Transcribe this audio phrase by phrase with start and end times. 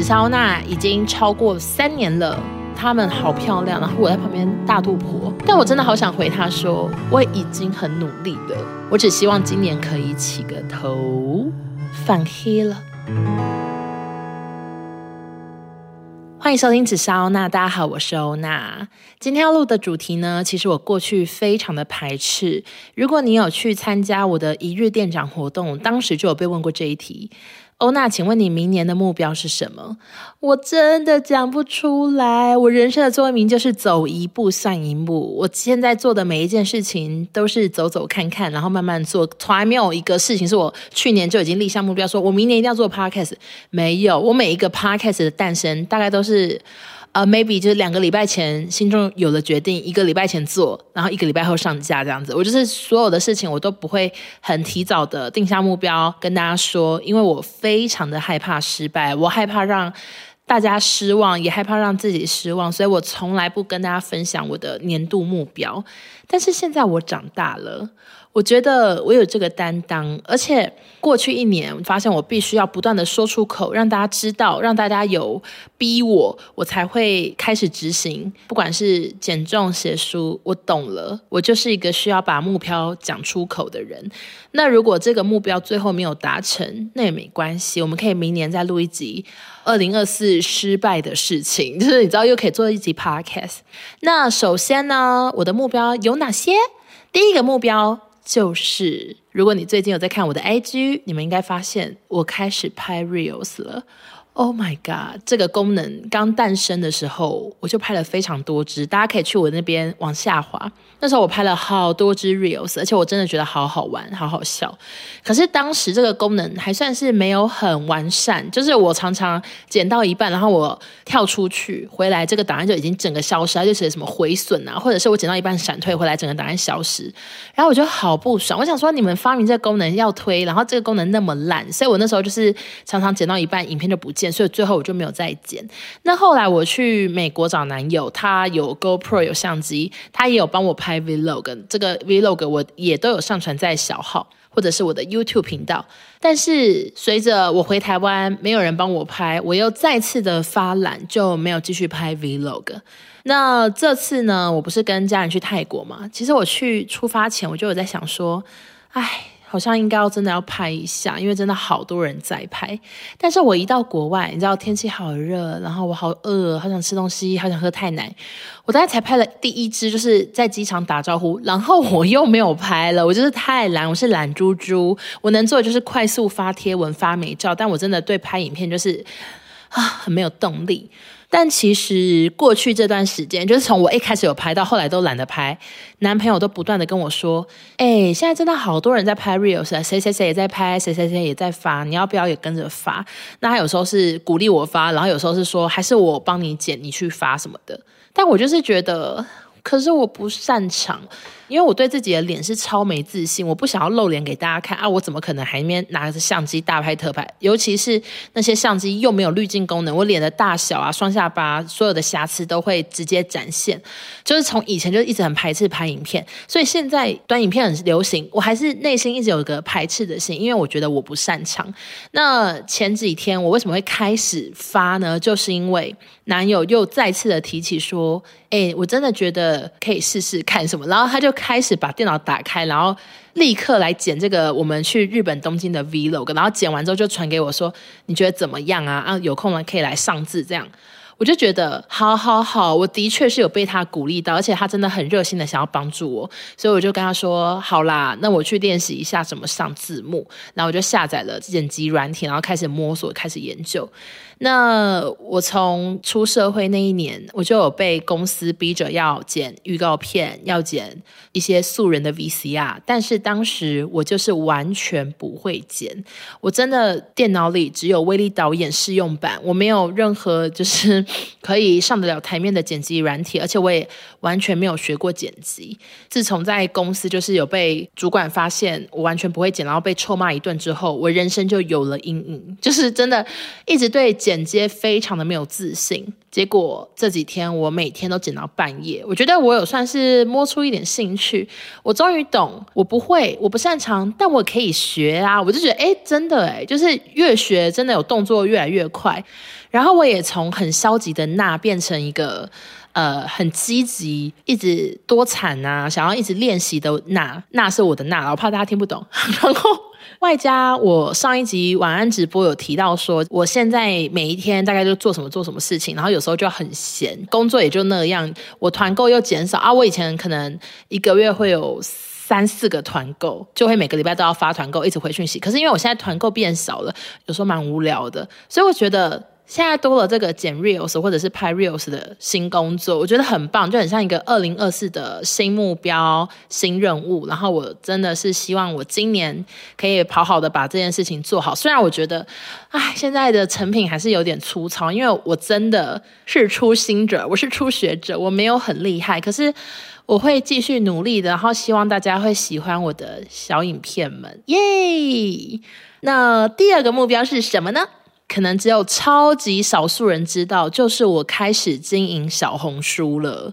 [0.00, 2.42] 紫砂欧娜已经超过三年了，
[2.74, 8.56] 她们好漂亮，然后我在旁边大肚婆，但我真的好想回她说，我已经很努力了，
[8.90, 11.44] 我只希望今年可以起个头，
[11.92, 12.82] 反黑了。
[16.38, 18.88] 欢迎收听紫砂欧娜，大家好，我是欧娜。
[19.18, 22.64] 今天要录的主题呢，其实我过去非常的排斥。
[22.94, 27.30] 如果你有去参加我的一日店长活动，当时就有被问过这一题。
[27.80, 29.96] 欧娜，请问你明年的目标是什么？
[30.40, 32.56] 我真的讲不出来。
[32.56, 35.34] 我人生的座右铭就是走一步算一步。
[35.36, 43.32] 我现在做的每一件事情都是走走看看，然后慢慢做，从来没有一个事情是我去年就已经立下目标，说我明年一定要做 podcast。
[43.70, 46.60] 没有，我每一个 podcast 的诞生大概都是。
[47.12, 52.32] 呃、，maybe 就是两个礼拜前心中有了决定，一个礼拜前做，然后一个礼拜后上架这样子。
[52.34, 59.92] 我就是所有的事情我都不会很提早的定下目标跟大家说，因为我非常的害怕失败，我害怕让
[60.46, 65.84] 大家失望，也害怕让自己失望，所以我从来不跟大家分享我的年度目标。
[66.28, 67.90] 但是现在我长大了。
[68.32, 75.42] 我觉得我有这个担当，而且过去一年，发现我必须要不断的说出口，让大家知道，让大家有
[75.76, 78.32] 逼我，我才会开始执行。
[78.46, 84.08] 不管是减重、写书，我懂了，我就是一个需要把目标讲出口的人。
[84.52, 89.24] 那如果这个目标最后没有达成，那也没关系，我们可以明年再录一集
[89.64, 93.58] 二零二四失败的事情， 就是你知道又可以做一集 podcast。
[94.02, 96.52] 那首先呢，我的目标有哪些？
[97.10, 98.00] 第一个目标。
[98.24, 103.84] 就是，如果你最近有在看我的 IG，你们应该发现我开始拍 Reels 了。
[104.34, 105.20] Oh my god！
[105.26, 110.70] 这个功能刚诞生的时候，我就拍了非常多支，大家可以去我那边往下滑。
[111.00, 114.72] 那时候我拍了好多支 reels，而且我真的觉得好好玩，好好笑。
[115.24, 127.12] 可是当时这个功能还算是没有很完善，就是我常常剪到一半，然后我跳出去回来，这个档案就已经整个消失，它就写什么毁损啊，或者是我剪到一半闪退回来，整个档案消失。
[127.54, 132.54] 然后我就好不爽，我想说你们发明这个功能要推，然后这个功能那么烂，所以我那时候就是
[132.84, 135.68] 常常剪到一半，影片就不见，所以最后我就没有再剪。
[136.04, 141.00] 那后来我去美国找男友，他有 GoPro 有相机，他也有帮我拍。
[141.00, 145.82] Vlog，这个 Vlog 我也都有上传在小号或者是我的 YouTube 频道。
[146.20, 152.80] 但是随着我回台湾，没有人帮我拍，我又再次的发懒，就没有继续拍 Vlog。
[153.22, 156.08] 那这次呢，我不是跟家人去泰国吗？
[156.12, 158.44] 其实我去出发前，我就有在想说，
[158.92, 159.24] 哎。
[159.52, 162.78] 好像应该要真的要拍一下，因为真的好多人在拍。
[163.18, 168.14] 但是我一到国外，你知道天气好热，然后我好饿，好想吃东西，好想喝太奶。
[168.64, 173.04] 我大概才拍了第一支，就是在机场打招呼，然后我又没有拍了。
[173.04, 174.96] 我就是太懒，我是懒猪猪。
[175.20, 179.04] 我能做的就是快速发贴文、发美照，但我真的对拍影片就是
[179.70, 180.88] 啊很没有动力。
[181.30, 185.56] 但其实过去这段时间，就是从我一开始有拍到后来都懒得拍，
[186.00, 187.46] 男朋友都不断的跟我说
[187.78, 193.02] ：“哎、欸，现在真的好多人在拍 reels，谁谁谁也在拍，谁谁谁也在发，你要不要也跟着发？”
[193.40, 197.80] 那他有时候是鼓励我发，然后有时候是说：“还是我帮你剪，你去发什么的。”
[198.12, 199.24] 但我就是觉得。
[199.62, 200.98] 可是我不擅长，
[201.50, 204.88] 因为我对自己的脸是超没自信，我不想要露脸给大家看啊！
[204.88, 207.28] 我怎么可能还面拿着相机大拍特拍？
[207.40, 208.00] 尤其是
[208.34, 213.82] 那些相机又没有滤镜功能，我脸的大小啊、双下巴，所有的瑕疵都会直接展现。
[214.24, 221.66] 就是从以前就一直很排斥拍影片，所以现在短影片很流行，我还是内心一直有个排斥的心，因为我觉得我不擅长。
[222.12, 225.18] 那前几天我为什么会开始发呢？
[225.18, 225.92] 就是因为
[226.26, 232.94] 男友又再次的提起说：“哎，我真的觉得。”可以试试看什么，然后他就开始把电脑打开，然后
[233.32, 237.72] 立刻来剪这个我们去日本东京的 Vlog，然后剪完之后就传给我说，
[238.06, 239.02] 你觉得怎么样啊？
[239.06, 240.68] 啊，有空了可以来上字这样。
[241.16, 253.86] 我就觉得好好好，我的确是有被他鼓励到，而且他真的很热心的想要帮助我，所以我就跟他说好啦，那我去练习一下怎么上字幕，然后我就下载了剪辑软体，然后开始摸索，开始研究。
[254.42, 261.02] 那我从出社会那一年，我就有被公司逼着要剪预告片，要剪
[261.32, 266.04] 一些素人的 VCR，但是当时我就是完全不会剪，
[266.40, 271.04] 我真的电脑里只有威力导演试用版，我没有任何就是。
[271.40, 273.88] 可以上得了台面的剪辑软体，而且我也
[274.20, 275.76] 完全没有学过剪辑。
[276.08, 283.26] 自从在公司就是有被主管发现我完全不会剪，然后被臭骂一顿之后，我人生就有了阴影，就是真的
[283.66, 286.06] 一直对剪剪接非常的没有自信。
[286.30, 291.48] 结果这几天我每天都剪到半夜，我觉得我有算是摸出一点兴趣，
[291.82, 295.42] 我终于懂，我不会，我不擅长，但我可以学啊！
[295.42, 299.24] 我就觉得，哎，真的哎，就是越学真的有动作越来越快。
[299.70, 302.48] 然后我也从很消极的娜变成一个
[302.92, 307.42] 呃很积极、一直多产啊，想要一直练习的娜。
[307.50, 309.04] 娜是我的娜，我怕大家听不懂。
[309.42, 309.70] 然后
[310.20, 318.32] 外加我上一集晚安直播有提到说，我现在每一天大概就做什么做什么事情，然后有时候就很闲，工作也就那样。
[318.58, 320.58] 我团购又减少啊，我以前可能
[320.88, 325.38] 一个月会有三四个团购，就会每个礼拜都要发团购，一直回讯息。
[325.38, 326.94] 可是因为我现在团购变少了，
[327.26, 329.29] 有时候蛮无聊的，所以我觉得。
[329.50, 337.26] 现在多了这个剪 reels 或者是拍 reels 的新工作，我觉得很棒，就很像一个二零二四的新目标、新任务。
[337.26, 339.44] 然后我真的是希望我今年
[339.76, 341.52] 可以好好的把这件事情做好。
[341.52, 342.24] 虽然我觉得，
[342.68, 349.20] 哎，现在的成品还是有点粗糙，因为我真的是初心者，我是初学者，我没有很厉害。
[349.20, 349.52] 可是
[350.06, 355.58] 我会继续努力的，然后希望大家会喜欢我的小影片们，耶！
[356.02, 357.80] 那第二个目标是什么呢？
[358.32, 363.52] 可能只有超级少数人知道，就是我开始经营小红书了。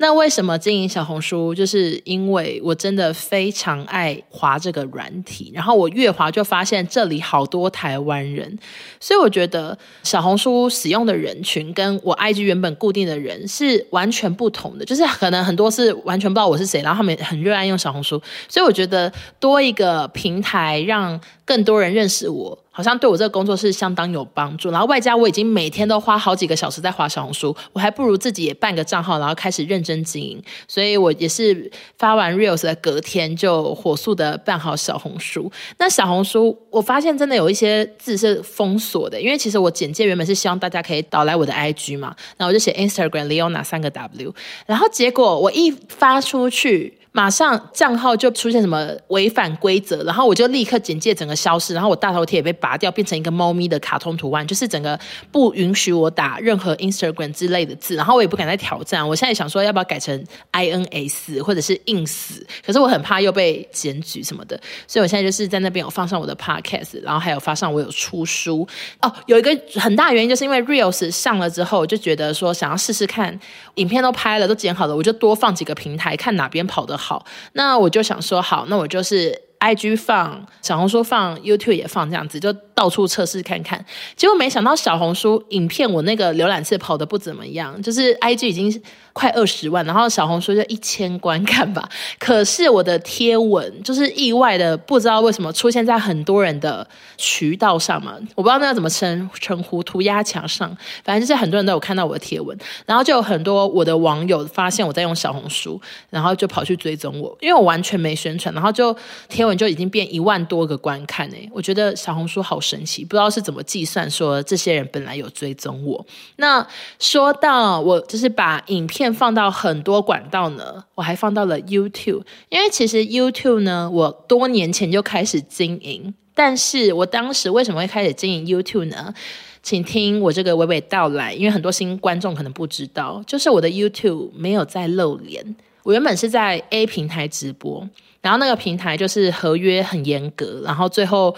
[0.00, 1.52] 那为什么经营小红书？
[1.52, 8.58] 就是因为我真的非常爱滑这个软体，然后我越滑就发现这里好多台湾人，
[9.00, 22.56] 所以我觉得小红书使用的人群跟我 IG 原本固定的人是完全不同的，就是可能很多是完全不知道我是谁，然后他们很热爱用小红书，所以我觉得多一个平台让更多人认识我。
[22.78, 30.40] 好像对我这个工作是相当有帮助，然后外加我已经每天都花好几个小时在滑小红书，我还不如自己也办个账号，然后开始认真经营。
[30.68, 35.50] 所以我也是发完 reels 的隔天就火速的办好小红书。
[35.78, 44.32] 那小红书我发现真的有一些字是封锁的，因为其实我简介原本是希望大家可以导来我的 IG 嘛，然后我就写 Instagram Leona 三个 W，
[44.66, 46.97] 然后结果我一发出去。
[47.18, 54.96] 马上账号就出现什么违反规则，然后我就立刻简介整个消失，然后我大头贴也被拔掉，变成一个猫咪的卡通图案，就是整个
[55.32, 59.06] 不允许我打任何 Instagram 之类的字，然后我也不敢再挑战。
[59.06, 64.56] 我现在想说要不要改成 INS 或者是 ins，可是我很怕又被检举什么的，
[64.86, 68.64] 所以我现在就是在那边有放上我的 podcast，然后还有发上我有出书
[69.02, 69.12] 哦。
[69.26, 69.50] 有一个
[69.80, 73.36] 很大原因就是因为 Reels 上了之后，我就觉得说想要试试看，
[73.74, 77.07] 影片都拍了都剪好了，我就多放几个平台看哪边跑得好。
[77.08, 77.24] 好，
[77.54, 82.54] 那我就想说，好，那我就是 IG 放，小红书放，YouTube 也放，这样子就。
[82.78, 83.84] 到处测试看看，
[84.14, 88.82] 结果没想到小红书影片我那个浏览器跑得不怎么样，就是 IG 已经
[89.12, 91.88] 快二十万，然后小红书就一千观看吧。
[92.20, 100.68] 可是我的贴文就是意外的，不知道为什么出现在很多人的渠道上嘛，我不知道那要怎么称称呼，涂鸦墙上，
[101.02, 102.56] 反正就是很多人都有看到我的贴文，
[102.86, 108.96] 然后就有很多我的网友发现我在用小红书，然后就跑去追踪我，因为我完全没宣传，然后就
[109.28, 112.60] 贴文就已经变一万多个观看呢，我觉得小红书好。
[112.68, 116.04] 神奇，不知道是怎么计算，说这些人本来有追踪我。
[116.36, 116.66] 那
[116.98, 129.14] 说到我就是把影片放到很多管道呢，我还放到了 YouTube，因为其实 YouTube 呢，我多年前就开始经营，但是我当时为什么会开始经营 YouTube 呢？
[129.62, 137.88] 请听我这个娓娓道来，因为很多新观众可能不知道，就是我的 YouTube 没有在露脸，我原本是在 A 平台直播，
[138.20, 141.34] 然后那个平台就是合约很严格，然后最后。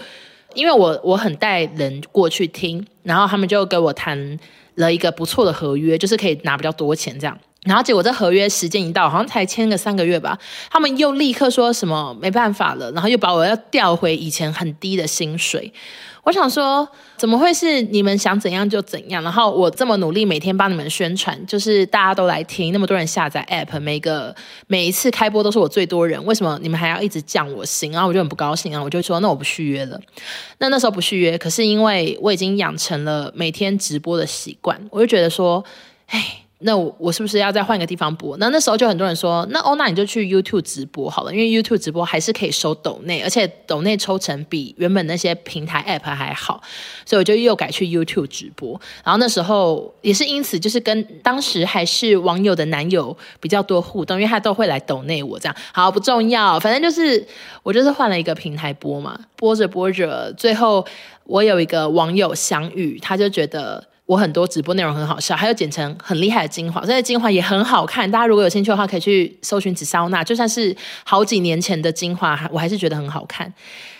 [0.53, 4.37] 因为我我很带人过去听，然后他们就给我谈
[4.75, 7.39] 了一个不错的合约，就是可以拿比较多钱这样。
[7.63, 10.37] 然后结果这合约时间一到，好像才签个三个月吧，
[10.71, 15.71] 他们又立刻说什么没办法了，然后又把我要调回以前很低的薪水。
[16.23, 16.87] 我想说，
[17.17, 19.23] 怎么会是你们想怎样就怎样？
[19.23, 27.91] 然后我这么努力，每天帮你们宣传，就是大家都来听，那么多人下载 App，每个每一次开播都是我最多人，为什么你们还要一直降我薪？
[27.91, 29.99] 然后我就很不高兴啊，我就说那我不续约了。
[30.59, 35.63] 那那时候不续约，可是因为我已经养成了每天直播的习惯，我就觉得说，
[36.07, 36.40] 哎。
[36.61, 38.37] 那我是不是要再换个地方播？
[38.37, 46.61] 那那时候就很多人说，那欧娜你就去 YouTube 直播好了，因为 YouTube 直播还是可以收抖内，而且抖内抽成比原本那些平台 App 还好，
[47.05, 48.79] 所以我就又改去 YouTube 直播。
[49.03, 55.55] 然后那时候也是因此，就是跟当时还是网友的男友比较多互动，因为他都会来抖内我这样。
[55.73, 57.25] 好，不重要，反正就是
[57.63, 60.85] 我就是换了一个平台播嘛，播着播着，最后
[61.23, 63.90] 我有一个网友相遇，他就觉得。
[64.11, 68.11] 我很多直播内容很好笑，还有剪成很厉害的精华，所以精华也很好看。
[68.11, 70.75] 大家如果有兴趣的话，可以去搜寻紫砂欧娜，就算是
[71.05, 73.53] 好几年前的精华，我还是觉得很好看。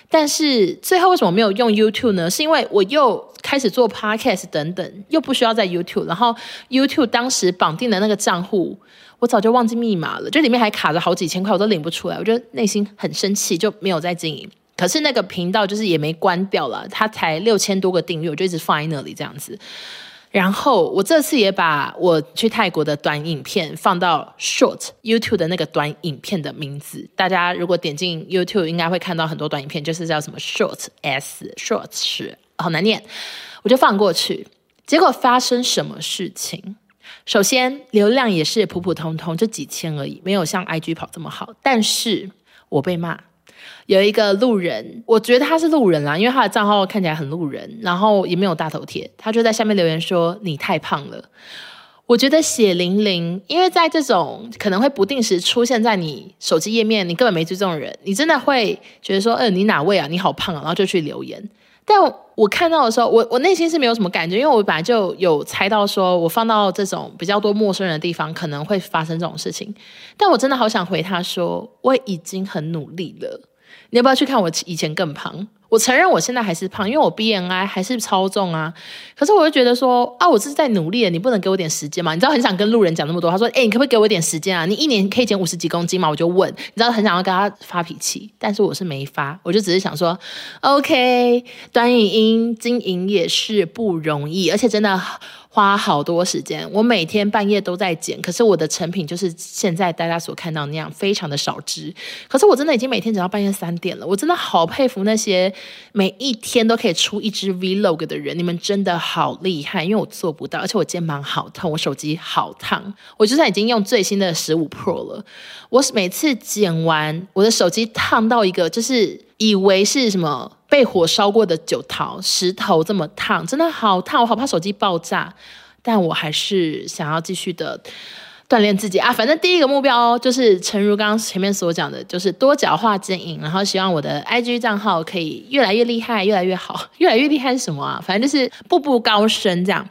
[0.09, 2.29] 但是最后为什么没有用 YouTube 呢？
[2.29, 6.07] 是因为我又开始做 Podcast 等等，又不需要在 YouTube。
[6.07, 6.35] 然后
[6.67, 8.77] YouTube 当时绑定的那个账户，
[9.19, 12.17] 我早就忘记密码了，就里面还卡着好几千块，我都领不出来。
[12.17, 14.49] 我觉得内心很生气，就没有再经营。
[14.81, 19.55] 可是那个频道就是也没关掉了，它才六千多个订阅，我就一直放在那里这样子。
[20.31, 33.03] 然后我这次也把我去泰国的短影片放到 Short YouTube 的那个短影片的名字，大家如果点进 YouTube 应该会看到很多短影片，就是叫什么 Short S Short 是好难念，
[33.61, 34.47] 我就放过去。
[34.87, 36.75] 结果发生什么事情？
[37.27, 41.53] 首先流量也是普普通通，就几千而已，没有像 IG 跑这么好。
[41.61, 42.31] 但是
[42.69, 43.19] 我被骂。
[43.95, 51.21] 有一个路人，我觉得他是路人啦，因为他的账号看起来很路人，然后也没有大头贴，他就在下面留言说：“你太胖了。”
[52.07, 60.07] 我觉得血淋淋，因为在这种可能会不定时出现在你手机页面，你根本没追踪的人，你真的会觉得说：“嗯、呃，你哪位啊？
[60.07, 61.49] 你好胖啊！”然后就去留言。
[61.83, 61.99] 但
[62.35, 69.75] 我看到的时候，我我内心是没有什么感觉，因为我本来就有猜到说，我放到这种比较多陌生人的地方，可能会发生这种事情。
[70.15, 73.41] 但我真的好想回他说：“我已经很努力了。”
[73.91, 75.47] 你要不要去看我以前更胖？
[75.69, 78.73] 我承认我现在还是胖，因为我 BMI 还是超重啊。
[79.15, 82.13] 可是我就觉得说啊，我这是在努力的，你不能给我点时间吗？
[82.13, 84.65] 你知道很想跟路人讲那么多，他说，哎，你可不可以给我点时间啊？
[84.65, 86.09] 你一年可以减五十几公斤吗？
[86.09, 90.19] 我就问，你知道很想要跟他发脾气，但是我是没发，我就只是想说
[90.59, 95.01] ，OK，短影音经营也是不容易，而且真的。
[95.53, 101.93] 花好多时间，我每天半夜都在剪，可是我的成品就是现在大家所看到那样，非常的少支。
[102.29, 105.53] 可是我真的已经每天剪到半夜三点了，我真的好佩服那些
[105.91, 115.25] 每一天都可以出一支 Vlog 的人，你们真的好厉害，因为我做不到，而且我肩膀好痛，我手机好烫，我就算已经用最新的十五 Pro 了，
[115.67, 120.49] 我每次剪完，我的手机烫到一个就是以为是什么。
[120.71, 125.33] 被火烧过的酒桃石头这么烫，真的好烫，我好怕手机爆炸。
[125.83, 127.77] 但我还是想要继续的
[128.47, 129.11] 锻炼自己啊！
[129.11, 136.79] 反正第一个目标就是，诚如刚刚前面所讲的，就是多角化经营，然后希望我的 IG 账号可以越来越厉害，越来越好。
[136.99, 138.01] 越来越厉害是什么啊？
[138.05, 139.85] 反正就是步步高升这样。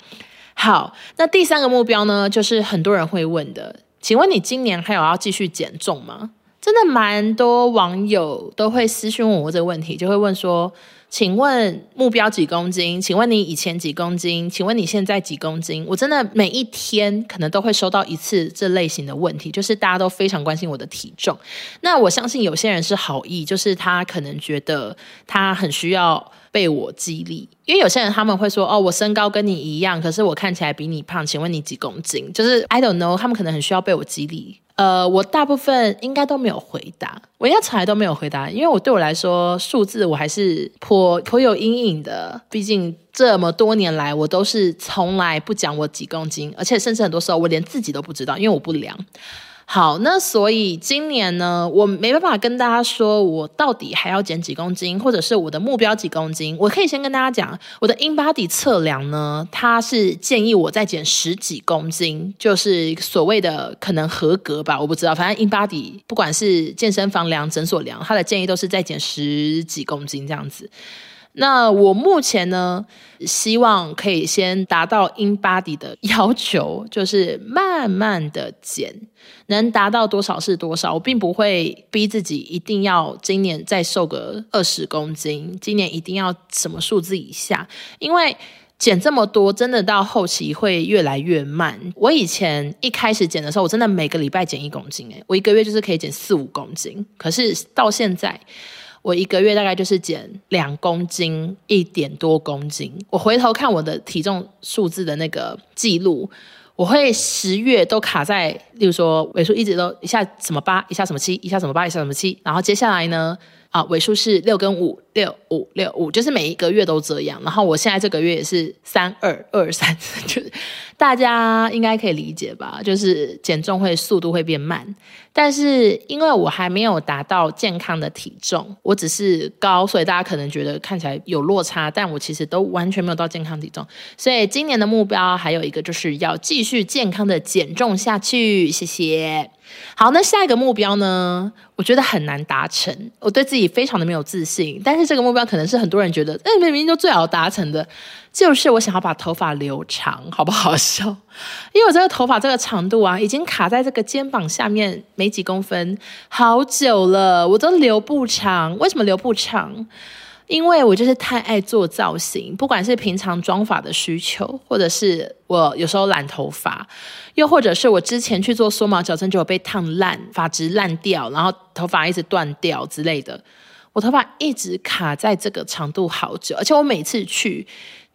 [0.54, 6.30] 好，那第三个目标呢，就是很多人会问的，请问你今年还有要继续减重吗？
[6.60, 10.70] 真的蛮多网友都会私讯问我这个问题，就会问说
[11.08, 13.00] ：“请问目标几公斤？
[13.00, 14.48] 请问你以前几公斤？
[14.48, 21.34] 请问你现在几公斤？”我真的每一天可能都会收到一次这类型的问题，就是大家都非常关心我的体重。
[21.80, 24.94] 那我相信有些人是好意，就是他可能觉得
[25.26, 34.60] 他很需要被我激励，因为有些人他们会说：“哦，我身高跟你一样，可是我看起来比你胖，请问你几公斤？”就是 I don't know，他们可能很需要被我激励。
[34.80, 48.98] 呃，我大部分应该都没有回答，我应该从来都没有回答，因为我对我来说数字我还是颇颇有阴影的，毕竟这么多年来我都是从来不讲我几公斤，而且甚至很多时候我连自己都不知道，因为我不量。
[49.72, 56.56] 好，那所以今年呢，我没办法跟大家说我到底还要减几公斤，或者是我的目标几公斤。
[56.58, 65.14] 我可以先跟大家讲，我的 InBody 测量呢，它是建议我再减十几公斤，就是所谓的可能合格吧，我不知道。
[65.14, 70.68] 反正 InBody 不管是健身房量、诊所量，它的建议都是再减十几公斤这样子。
[71.40, 72.84] 那我目前呢，
[73.20, 78.94] 希望可以先达到 InBody 的要求，就是慢慢的减，
[79.48, 80.92] 能达到多少是多少。
[80.92, 87.66] 我并不会逼自己一定要今年再瘦个二十公斤，今年一定要什么数字以下，
[87.98, 88.36] 因为
[88.78, 91.80] 减这么多，真的到后期会越来越慢。
[91.96, 98.38] 我以前一开始减的时候，我真的每个礼拜减一公斤，诶，我一个月就是可以减四五公斤，可是到现在。
[99.02, 102.92] 我一个月大概就是减两公斤，一点多公斤。
[103.10, 106.30] 我回头看我的体重数字的那个记录，
[106.76, 113.36] 我会十月都卡在，例如说尾数一直都一下什么八，一下什么七，一下什么八，一下什么七，然后接下来呢，
[113.70, 115.00] 啊尾数是六跟五。
[115.12, 117.40] 六五六五，就是每一个月都这样。
[117.42, 120.52] 然后我现在这个月也是三二二三， 就是
[121.00, 122.80] 大家应该可以理解吧？
[122.84, 124.94] 就是减重会速度会变慢，
[125.32, 133.86] 但是因为我还没有达到健康的体重，我只是高，所以大家可能觉得看起来有落差，但我其实都完全没有到健康体重。
[134.16, 138.70] 所以今年的目标还有一个就是要继续健康的减重下去。
[138.70, 139.50] 谢谢。
[139.94, 141.52] 好，那下一个目标呢？
[141.76, 145.10] 我觉得很难达成，我对自己非常的没有自信，但是。
[145.10, 147.84] 这个目标可能是很多人觉得，哎，明明就最好达成的，
[148.32, 151.04] 就是我想要把头发留长，好不好笑？
[151.72, 158.76] 因为我这个头发这个长度啊，已经卡在这个肩膀下面没几公分，好久了，我都留不长。
[158.78, 159.86] 为什么留不长？
[160.46, 166.84] 因为我就是太爱做造型，不管是平常妆发的需求，或者是我有时候染头发，
[167.34, 173.40] 又或者是我之前去做缩毛矫正，就有被烫烂，发质烂掉，然后头发一直断掉之类的。
[173.92, 177.64] 我头发一直卡在这个长度好久，而且我每次去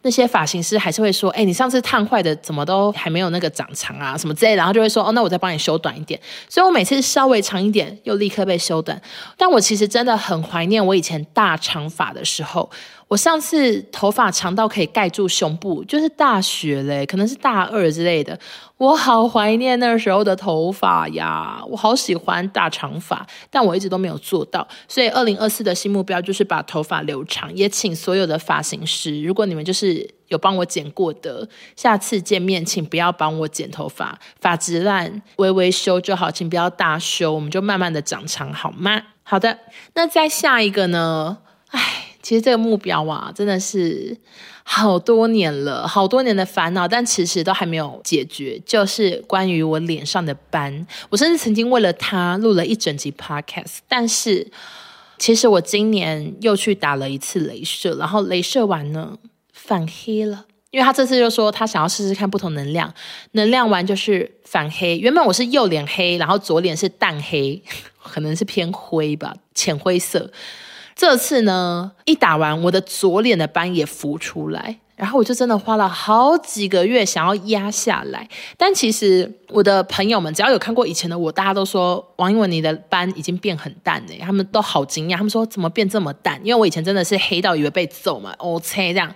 [0.06, 6.18] 那些发型师还是会说，哎，你上次烫坏的怎么都还没有那个长长啊，什么之类的，然后就会说，哦，那我再帮你修短一点。
[6.48, 9.02] 所以我每次稍微长一点，又立刻被修短。
[9.36, 12.70] 但我其实真的很怀念我以前大长发的时候。
[13.08, 18.36] 我上次头发长到可以盖住胸部，就是大学嘞，可能是大二之类的。
[18.78, 24.66] 我好怀念那时候的头发呀，我好喜欢大长发，但我一直都没有做到。
[24.88, 27.54] 所以，二零二四的新目标就是把头发留长。
[27.54, 29.95] 也请所有的发型师，如果你们就是
[30.28, 39.02] 有帮我剪过的，下次见面请不要帮我剪头发，发质烂，微微修就好，请不要大修，我们就慢慢的长长好吗？
[39.22, 39.58] 好的，
[39.94, 41.38] 那再下一个呢？
[41.70, 42.02] 唉。
[42.22, 44.16] 其实这个目标啊，真的是
[44.64, 48.60] 好多年了，好多年的烦恼，但迟迟都还没有解决。
[48.66, 53.76] 就是关于我脸上的斑，我甚至曾经为了它录了一整集 podcast。
[53.86, 54.50] 但是，
[55.18, 59.16] 其实我今年又去打了一次镭射，然后镭射完呢，
[59.66, 60.44] 反黑了。
[60.72, 62.92] 因为他这次就说他想要试试看不同能量，
[63.32, 64.98] 能量完就是反黑。
[64.98, 67.62] 原本我是右脸黑，然后左脸是淡黑，
[68.02, 70.30] 可能是偏灰吧，浅灰色。
[70.94, 74.78] 这次呢，一打完，我的左脸的斑也浮出来。
[74.96, 78.26] 然后我就真的花了好几个月想要压下来，
[78.56, 86.40] 但其实我的朋友们只要有看过以前的我，大家都说王英文你的斑已经变很淡了，他们都好惊讶，他们说怎么变这么淡？
[86.42, 89.14] 因为我以前真的是黑到以为被揍嘛，OK 这样，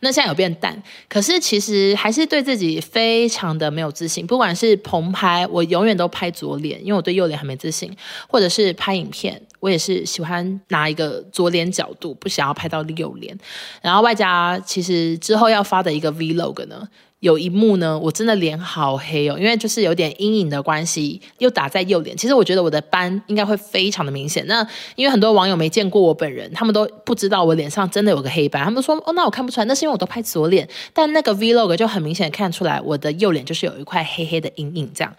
[0.00, 7.90] 那现在有变淡，可是其实还是对自己非常的没有自信，不管是棚拍，我永远都拍左脸，因为我对右脸还没自信，
[8.28, 13.38] 或者是拍影片，我也是喜欢拿一个左脸角度，不想要拍到右脸，
[13.80, 15.16] 然后外加其实。
[15.22, 16.88] 之后要发的一个 Vlog 呢，
[17.22, 22.16] 有一幕呢，我真的脸好黑哦，因为就是有点阴影的关系，又打在右脸。
[22.16, 24.44] 其实我觉得我的斑应该会非常的明显。
[24.48, 30.68] 那因为很多网友没见过我本人，他们都不知道我脸上真的有个黑斑，他们说哦，那我看不出来，那是因为我都拍左脸。
[30.92, 35.14] 但那个 Vlog 就很明显看出来，我的右脸就是有一块黑黑的阴影这样。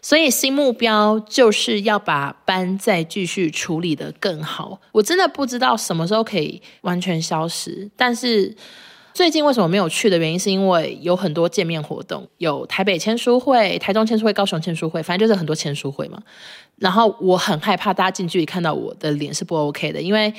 [0.00, 4.80] 所以新目标就是要把斑再继续处理得更好。
[4.92, 8.54] 我真的不知道什么时候可以完全消失，但是。
[9.18, 16.22] 最近为什么没有去的原因，是因为有很多见面活动，有台北签书会、台中签书会、高雄签书会，反正就是很多签书会嘛。
[16.76, 20.32] 然后我很害怕大家近距离看到我的脸是不 OK 的，因为。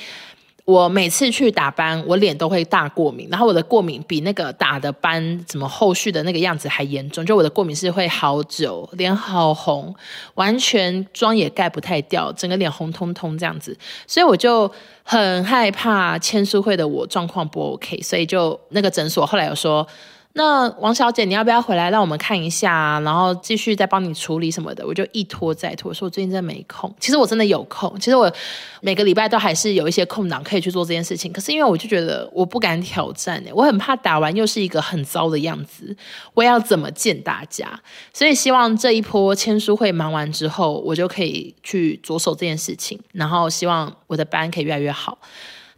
[0.70, 9.92] 我每次去打斑，我脸都会大过敏，然后我的过敏比那个打的斑怎么后续的那个样子还严重，就我的过敏是会好久，脸好红，
[10.36, 19.88] 完全妆也盖不太掉，整个脸红彤彤这样子，所以我就很害怕签书会的我状况不 OK，所以就那个诊所后来有说。
[20.34, 24.86] 那王小姐，你要不要回来让我们看一下，然后继续再帮你处理什么的？
[24.86, 26.94] 我就一拖再拖，说我最近真的没空。
[27.00, 28.32] 其实我真的有空，其实我
[28.80, 31.34] 每个礼拜都还是有一些空档可以去做这件事情。
[31.34, 35.94] 可是因为我就觉得我不敢挑战，我很怕打完又是一个很糟的样子，
[36.36, 37.68] 我要怎么见大家？
[38.14, 45.18] 所以希望这一波签书会忙完之后，我就可以去着手这件事情，然后希望我的班可以越来越好。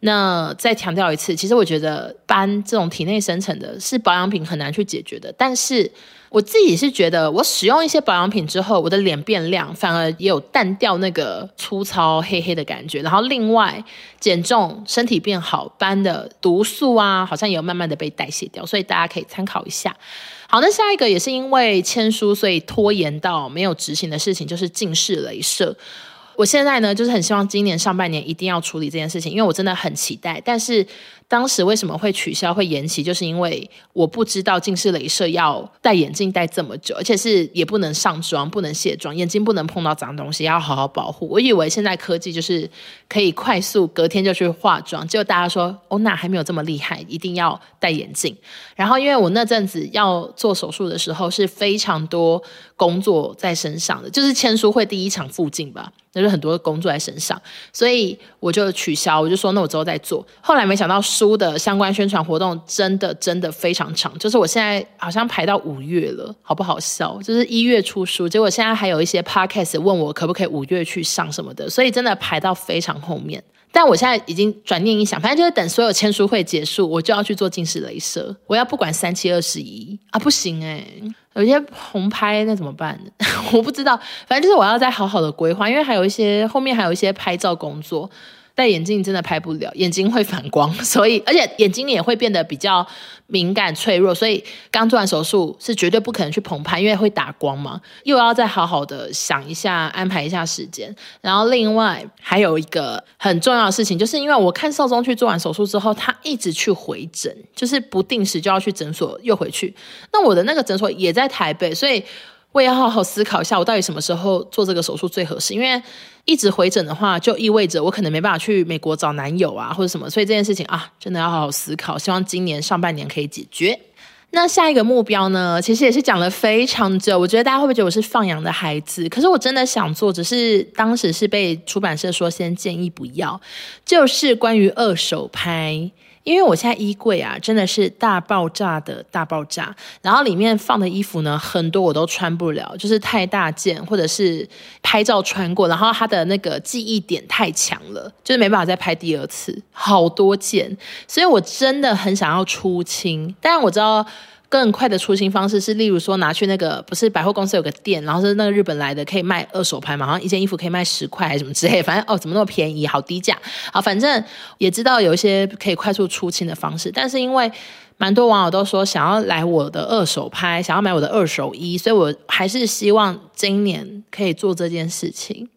[0.01, 5.33] 那再强调一次，其实我觉得斑这种体内生成的，是保养品很难去解决的。
[5.37, 5.91] 但是
[6.29, 13.01] 我自己是觉得，我使用一些保养品之后，我的脸变亮，反而也有淡掉那个粗糙黑黑的感觉。
[13.01, 13.83] 然后另外
[14.19, 18.65] 减重，身体变好，斑的毒素啊，好像也有慢慢的被代谢掉。
[18.65, 19.95] 所以大家可以参考一下。
[20.47, 25.77] 好，那下一个也是因为签书，所以拖延到没有执行的事情，就是近视雷射。
[26.41, 30.85] 我现在呢，就是很希望今年上半年一定要处理这件事情，因为我真的很期待，但是。
[31.31, 41.25] 当时为什么会取消、会延期，就是因为我不知道近视雷射要戴眼镜戴这么久，而且是也不能上妆、不能卸妆，眼睛不能碰到脏东西，要好好保护。
[41.29, 42.69] 我以为现在科技就是
[43.07, 48.35] 可以快速隔天就去化妆，结果大家说哦，那还没有这么厉害，一定要戴眼镜。
[48.75, 52.43] 然后因为我那阵子要做手术的时候是非常多
[52.75, 57.41] 工作在身上的，就是签书会第一场附近吧，那就很多工作在身上，
[57.71, 60.27] 所以我就取消，我就说那我之后再做。
[60.41, 61.01] 后来没想到。
[61.21, 67.15] 书的相关宣传活动真的真的非常长，就是我现在好像排到五月了，好不好笑？
[67.21, 73.43] 就是一月出书，结果现在还有一些 podcast 问我可不可以五月去上什么的，所以真的排到非常后面。
[73.71, 78.35] 但我现在已经转念一想，反正就是等所有签书会结束，我就要去做近视雷射。
[78.47, 81.03] 我要不管三七二十一啊，不行哎、欸，
[81.35, 82.99] 有些红拍那怎么办？
[83.53, 88.09] 我不知道，反正就是我要再好好的规划，因为还有一些后面还有一些拍照工作。
[88.53, 92.85] 戴眼镜真的拍不了，眼睛会反光， 所以而且眼睛也会变得比较
[93.27, 100.93] 敏感脆弱，所以刚做完手术是绝对不可能去棚拍，因为会打光嘛，又要再好好的想一下，安排一下时间。
[101.21, 109.73] 然后另外还有一个很重要的事情，就是因为我看少宗去做完手术之后，他一直去回诊，就是不定时就要去诊所又回去。
[110.11, 112.03] 那我的那个诊所也在台北，所以。
[112.51, 115.53] 我也要好好思考一下，我到底什么时候做这个手术最合适？
[115.53, 115.81] 因为
[116.25, 120.09] 一直回诊的话，就意味着我可能没办法去美国找男友啊，或者什么。
[120.09, 121.97] 所以这件事情啊，真的要好好思考。
[121.97, 123.79] 希望今年上半年可以解决。
[124.33, 125.61] 那下一个目标呢？
[125.61, 127.19] 其实也是讲了非常久。
[127.19, 129.09] 我觉得大家会不会觉得我是放羊的孩子？
[129.09, 133.39] 可是我真的想做，只是当时是被出版社说先建议不要，
[133.85, 135.91] 就是关于二手拍。
[136.23, 144.47] 因为我现在衣柜啊，真的是大爆炸的大爆炸，然后里面放的衣服呢，很多我都穿不了，就是太大件，或者是
[144.81, 154.05] 拍照穿过，然后它的那个记忆点太强了，就是没办法再拍第二次，好多件，所以我真的很想要出清，但我知道。
[154.51, 163.37] 更快的出清方式是，例如说拿去那个不是百货公司有个店，然后是那个日本来的，可以卖二手拍嘛，好像一件衣服可以卖十块还是什么之类，反正哦怎么那么便宜，好低价
[163.71, 164.21] 啊，反正
[164.57, 167.49] 也知道有一些可以快速出清的方式，但是因为
[167.95, 175.47] 蛮多网友都说想要来我的二手拍，想要买我的二手衣，所以我还是希望今年可以做这件事情，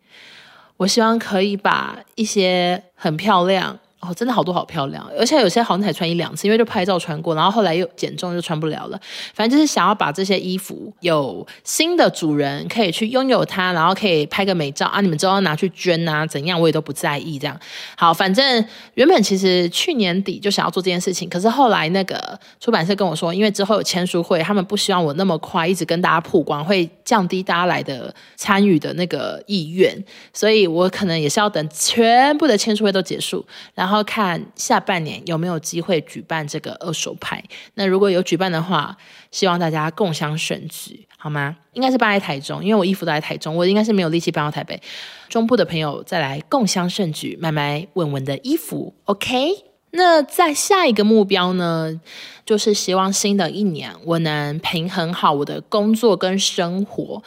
[0.77, 3.81] 我希望可以把一些很漂亮。
[4.13, 9.01] 真的好多好漂亮，而且有些好像才穿一两次，因为就拍照穿过，然后后来又减重就穿不了了。
[9.33, 17.39] 反正就是想要把这些衣服有新的主人可以去拥有它，然后可以拍个美照啊，你们之后拿去捐啊，怎样我也都不在意。
[17.39, 17.59] 这样
[17.97, 18.65] 好，反正
[18.95, 29.97] 原本其实去年底就想要做这件事情，可是后来那个出版社跟我说，因为之后有签书会，他们不希望我那么快一直跟大家曝光，会降低大家来的参与的那个意愿，
[30.33, 33.94] 所以我可能也是要等全部的签书会都结束，然后。
[33.95, 37.43] 要看下半年有没有机会举办这个二手拍。
[37.75, 38.97] 那如果有举办的话，
[39.31, 41.57] 希望大家共襄盛举，好吗？
[41.73, 44.81] 应该是搬来台中，因为我衣服都在台中，我应该是没有力气搬到台北。
[45.29, 49.65] 中部的朋友再来共襄盛举，买买稳稳的衣服，OK？
[49.97, 52.01] 那再下一个目标呢，
[52.45, 57.23] 就是希望新的一年我能平衡好我的工作跟生活。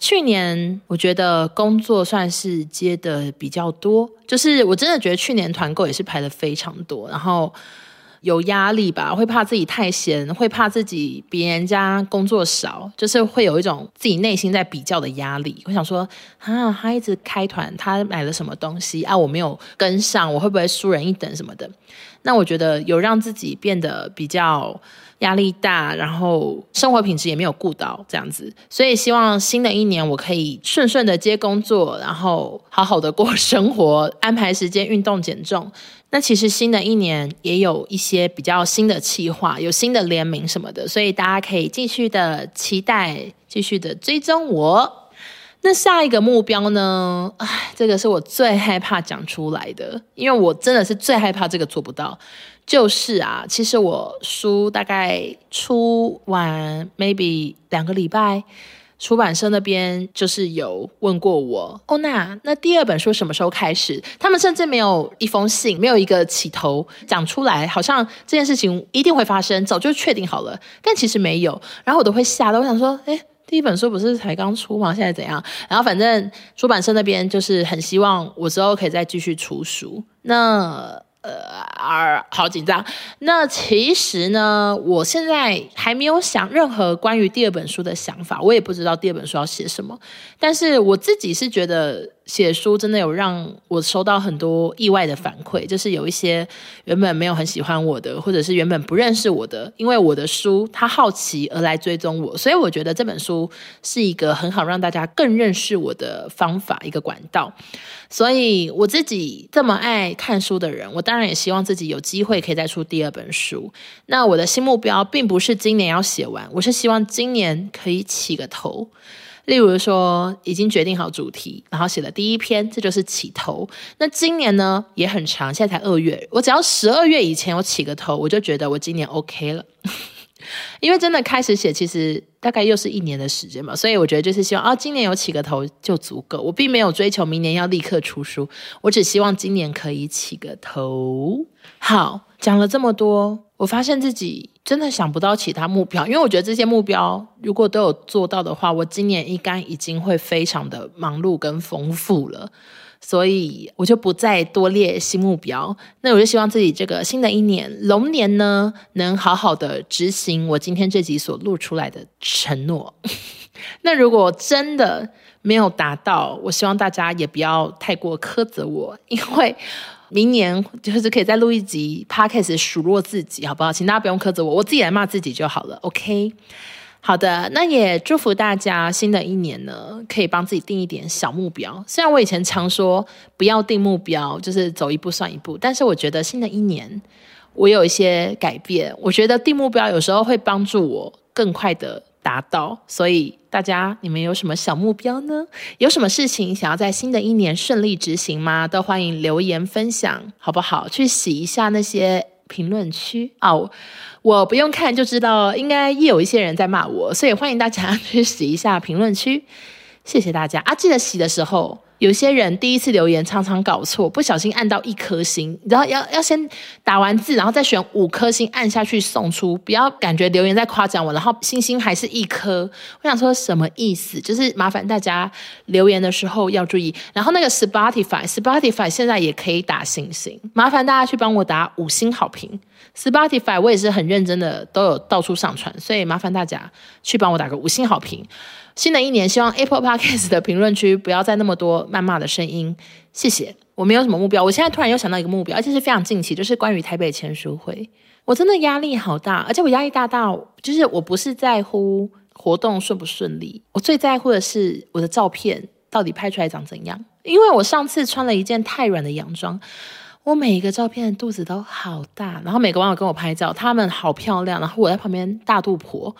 [0.00, 7.52] 去年我觉得工作算是接的比较多，就是我真的觉得去年团购也是排的非常多，然后
[8.20, 15.60] 有压力吧，会怕自己太闲，会怕自己比人家工作少，就是会有一种自己内心在比较的压力。
[15.66, 16.08] 我想说
[16.38, 21.68] 啊，他一直开团，他买了什么东西啊，我没有跟上，我会不会输人一等什么的？
[22.22, 24.80] 那我觉得有让自己变得比较。
[25.20, 35.70] 压力大，然后生活品质也没有顾到这样子，所以希望新的一年我可以顺顺的接工作，然后好好的过生活，安排时间运动减重。
[36.10, 45.07] 那其实新的一年也有一些比较新的企划，有新的联名什么的，所以大家可以继续的期待，继续的追踪我。
[45.62, 47.32] 那下一个目标呢？
[47.38, 52.18] 唉，这个是我最害怕讲出来的，因为我真的是最害怕这个做不到。
[52.64, 58.44] 就是啊，其实我书大概出完，maybe 两个礼拜，
[58.98, 64.02] 出版社那边就是有问过我，欧娜，那第二本书什么时候开始？
[64.18, 71.58] 他们甚至没有一封信，没有一个起头讲出来，好像这件事情一定会发生，早就确定好了，但其实没有。
[71.84, 73.18] 然后我都会吓到，我想说，诶，
[73.48, 74.94] 第一本书不是才刚出吗？
[74.94, 75.42] 现在怎样？
[75.68, 80.04] 然后反正出版社那边就是很希望我之后可以再继续出书。
[80.22, 81.02] 那。
[81.20, 82.82] 呃，好紧张。
[83.18, 89.98] 那其实呢，我现在还没有想任何关于第二本书的想法，我也不知道第二本书要写什么。
[90.38, 92.08] 但是我自己是觉得。
[92.28, 96.46] 写书真的有让我收到很多意外的反馈，就是有一些
[96.84, 103.50] 原本没有很喜欢我的，或者是原本不认识我的，因为我的书他好奇而来追踪我，所以我觉得这本书
[103.82, 107.50] 是一个很好让大家更认识我的方法，一个管道。
[108.10, 113.72] 所以我自己这么爱看书的人，我当然也希望自己有机会可以再出第二本书。
[114.06, 118.88] 那我的新目标并不是今年要写完，我是希望今年可以起个头。
[119.48, 123.66] 例如说，已经决定好主题，然后写了第一篇，这就是起头。
[123.98, 129.64] 那今年呢也很长，现在才二月，我只要十二月以前我起个头，我就觉得我今年 OK 了。
[130.80, 136.42] 因为真的开始写，其实大概又是一年的时间嘛，所以我觉得就是希望啊，今年有起个头就足够。
[136.42, 138.46] 我并没有追求明年要立刻出书，
[138.82, 141.46] 我只希望今年可以起个头。
[141.78, 143.46] 好，讲了这么多。
[143.56, 152.52] 我发现自己真的想不到其他目标，因为我觉得这些目标如果都有做到的话，我今年应该已经会非常的忙碌跟丰富了。
[153.00, 155.74] 所以我就不再多列新目标。
[156.02, 162.92] 那我就希望自己这个新的一年龙年呢，能好好的执行我今天这集所录出来的承诺。
[163.80, 165.08] 那如果真的
[165.40, 169.56] 没有达到，我希望大家也不要太过苛责我，因为
[170.10, 173.72] 明年就是可以再录一集 Podcast 数落自己，好不好？
[173.72, 175.76] 请大家不用苛责我，我自己来骂自己就好了。
[175.82, 176.32] OK。
[177.00, 181.82] 好的，那也祝福大家新的一年呢，可以帮自己定一点小目标。
[181.86, 187.00] 虽然我以前常说不要定目标，就是走一步算一步，但是我觉得新的一年
[187.54, 188.92] 我有一些改变。
[189.00, 192.76] 我觉得定目标有时候会帮助我更快的达到。
[192.88, 195.46] 所以大家，你们有什么小目标呢？
[195.78, 198.68] 有什么事情想要在新的一年顺利执行吗？
[198.68, 200.88] 都欢迎留言分享，好不好？
[200.88, 203.70] 去洗一下那些评论区哦。
[204.20, 209.44] 我不用看就知道，应该也有一些人在骂我，所以欢迎大家 去洗一下评论区，
[210.04, 210.74] 谢谢大家啊！
[210.74, 211.78] 记得洗的时候。
[211.98, 216.48] 有些人第一次留言常常搞错，不小心按到一颗星，然后要要先
[216.84, 222.70] 打完字，然后再选五颗星按下去送出，不要感觉留言在夸奖我，然后星星还是一颗。
[223.02, 224.20] 我想说什么意思？
[224.20, 225.30] 就是麻烦大家
[225.66, 226.94] 留言的时候要注意。
[227.12, 232.60] 然后那个 Spotify，Spotify 现在也可以打星星，麻烦大家去帮我打五星好评。
[232.96, 236.70] Spotify 我也是很认真的，都有到处上传，所以麻烦大家
[237.02, 238.24] 去帮我打个五星好评。
[238.78, 242.76] 新的一年，希望 Apple Podcast 的评论区不要再那么多谩骂的声音，
[243.12, 243.56] 谢谢。
[243.74, 247.90] 我没有什么目标，我现在突然又想到一个目标，而且是非常近期，就是关于台北签书会。
[248.24, 257.04] 我真的压力好大，而且我压力大到，就是我不是在乎活动顺不顺利，我最在乎的是我的照片到底拍出来长怎样。
[257.24, 259.60] 因为我上次穿了一件太软的洋装。
[260.28, 266.14] 我每一个照片的肚子都好大，然后每个网友跟我拍照，他们好漂亮，然后我在旁边大肚婆，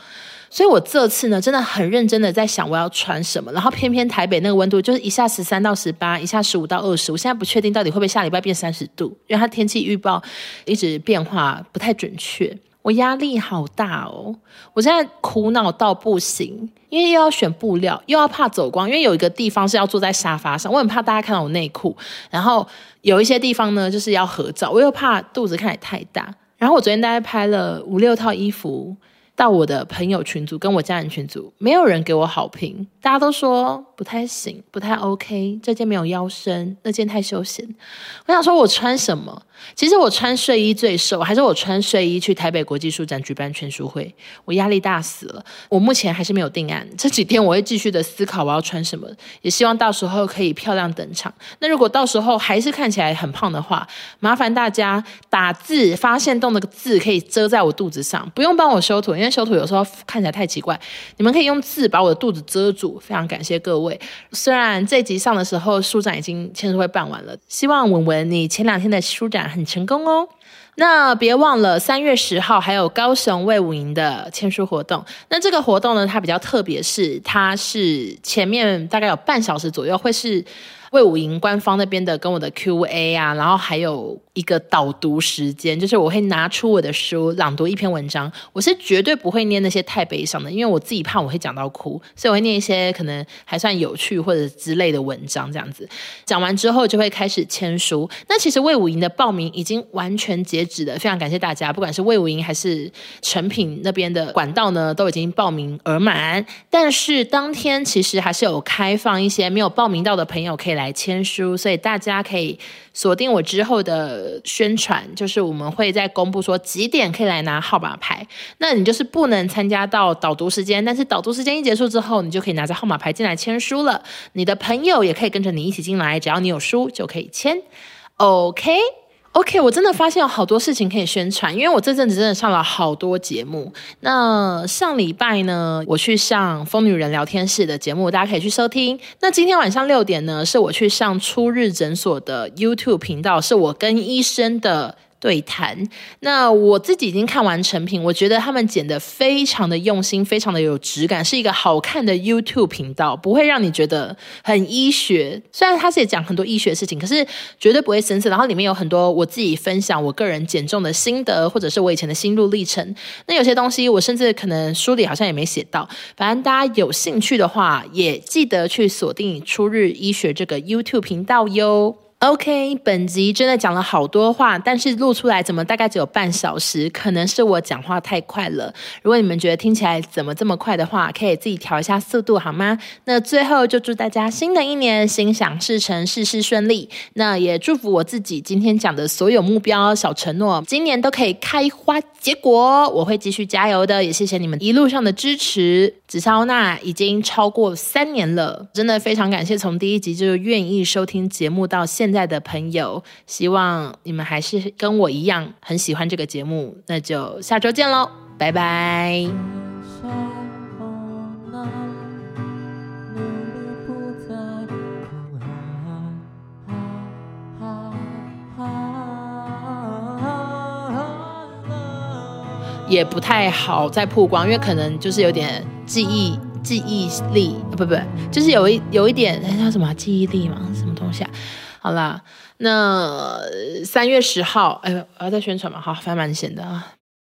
[0.48, 10.22] 所以我这次呢真的很认真的在想我要穿什么，然后偏偏台北那个温度就是一下十三到十八，一下十五到二十，我现在不确定到底会不会下礼拜变三十度，因为它天气预报
[10.64, 12.56] 一直变化不太准确。
[12.82, 14.34] 我压力好大哦！
[14.72, 21.96] 我现在苦恼到不行，因为又要选布料，又要怕走光，因为有一个地方是要坐在沙发上，我很怕大家看到我内裤。
[22.30, 22.66] 然后
[23.02, 26.34] 有一些地方呢，就是要合照，我又怕肚子看起来太大。
[26.56, 28.96] 然后我昨天大概拍了五六套衣服。
[29.36, 37.64] 到我的朋友群组跟我家人群组，没有人给我好评，大家都说不太行，不太 OK，这件没有腰身，那件太休闲。
[38.26, 39.40] 我想说，我穿什么？
[39.76, 44.12] 其实我穿睡衣最瘦，还是我穿睡衣去台北国际书展举办签书会？
[44.44, 45.44] 我压力大死了。
[45.68, 49.08] 我目前还是没有定案，这几天我会继续的思考我要穿什么，
[49.42, 51.32] 也希望到时候可以漂亮登场。
[51.60, 53.86] 那如果到时候还是看起来很胖的话，
[54.18, 59.28] 麻烦大家打字发现洞那个字可以遮在我肚子上，不用帮我修图，因为。
[59.38, 60.76] 修图有时候看起来太奇怪，
[61.16, 63.96] 你们可以用字把我的肚子遮住，非常感谢各位。
[64.32, 70.28] 虽然这集上的时候书展已经签书会办完了，希望文文你前两天的书展很成功哦。
[70.76, 75.04] 那别忘了三月十号还有高雄魏武营的签书活动。
[75.28, 80.44] 那这个活动呢，它比较特别，是它是前面大概有半小时左右会是。
[80.92, 88.30] 魏武营官方那边的跟我的 Q&A 啊，然后还有一个导读时间，就是我会拿出我的书朗读一篇文章。
[88.52, 95.50] 我是绝对不会念那些太悲伤的，因为我自己怕我会讲到哭，所以我会念一些可能还算有趣或者之类的文章。
[95.52, 95.88] 这样子
[96.24, 98.08] 讲完之后，就会开始签书。
[98.28, 102.90] 那其实魏武营的报名已经完全截止了，非常感谢大家，不管是魏武营还是
[103.22, 106.44] 成品那边的管道呢，都已经报名额满。
[106.70, 112.58] 但是当天其实还是有开放一些没有报名到的朋友可以来签书，所以大家可以
[112.94, 118.26] 锁定我之后的宣传，就是我们会再公布说几点可以来拿号码牌。
[118.56, 124.02] 那你就是不能参加到导读时间，但是导读时间一结束之后，你就可以拿着号码牌进来签书了。
[124.32, 127.60] 你的朋友也可以跟着你一起进来，只要你有书就可以签。
[128.16, 128.78] OK。
[129.38, 133.72] OK，我真的发现有好多事情可以宣传，因为我这阵子真的上了好多节目。
[134.00, 138.98] 那上礼拜呢，我去上疯女人聊天室的节目，大家可以去收听。
[139.20, 144.96] 那今天晚上六点呢，是我去上初日诊所的 YouTube 频道，是我跟医生的。
[145.20, 145.76] 对谈，
[146.20, 155.42] 那我自己已经看完成品，我觉得他们剪得非常的用心，非常的有质感，是一个好看的 YouTube 频道，不会让你觉得很医学。
[155.50, 157.26] 虽然他是也讲很多医学事情，可是
[157.58, 158.30] 绝对不会生涩。
[158.30, 162.94] 然后里面有很多我自己分享我个人减重的心得，或者是我以前的心路历程。
[163.26, 165.88] 那有些东西我甚至可能书里好像也没写到。
[166.16, 172.07] 反正大家有兴趣的话，也记得去锁定初日医学这个 YouTube 频道哟。
[172.20, 176.90] OK，本集真的讲了好多话，但是录出来怎么大概只有半小时？
[176.90, 178.74] 可能是我讲话太快了。
[179.02, 182.76] 如果你们觉得听起来怎么这么快的话，可以自己调一下速度好吗？
[183.04, 186.90] 那最后就祝大家新的一年心想事成，事事顺利。
[187.12, 192.88] 那也祝福我自己今天讲的所有目标、小承诺，今年都可以开花结果。
[192.88, 195.94] 我会继续加油的，也谢谢你们一路上的支持。
[196.08, 206.74] 紫砂欧娜已经超过三年了，真的非常感谢从第一集就愿意收听节目到现现在的朋友，希望你们还是跟我一样很喜欢这个节目。
[206.86, 209.28] 那就下周见喽，拜拜。
[222.88, 227.94] 也不太好再曝光，因为可能就是有点记忆记忆力，不不，
[228.32, 231.30] 就是有一有一点那叫什么记忆力嘛，什么东西啊？
[231.80, 232.22] 好啦，
[232.58, 233.40] 那
[233.84, 236.97] 三月十号，哎，我要再宣传嘛，好，还蛮闲的啊。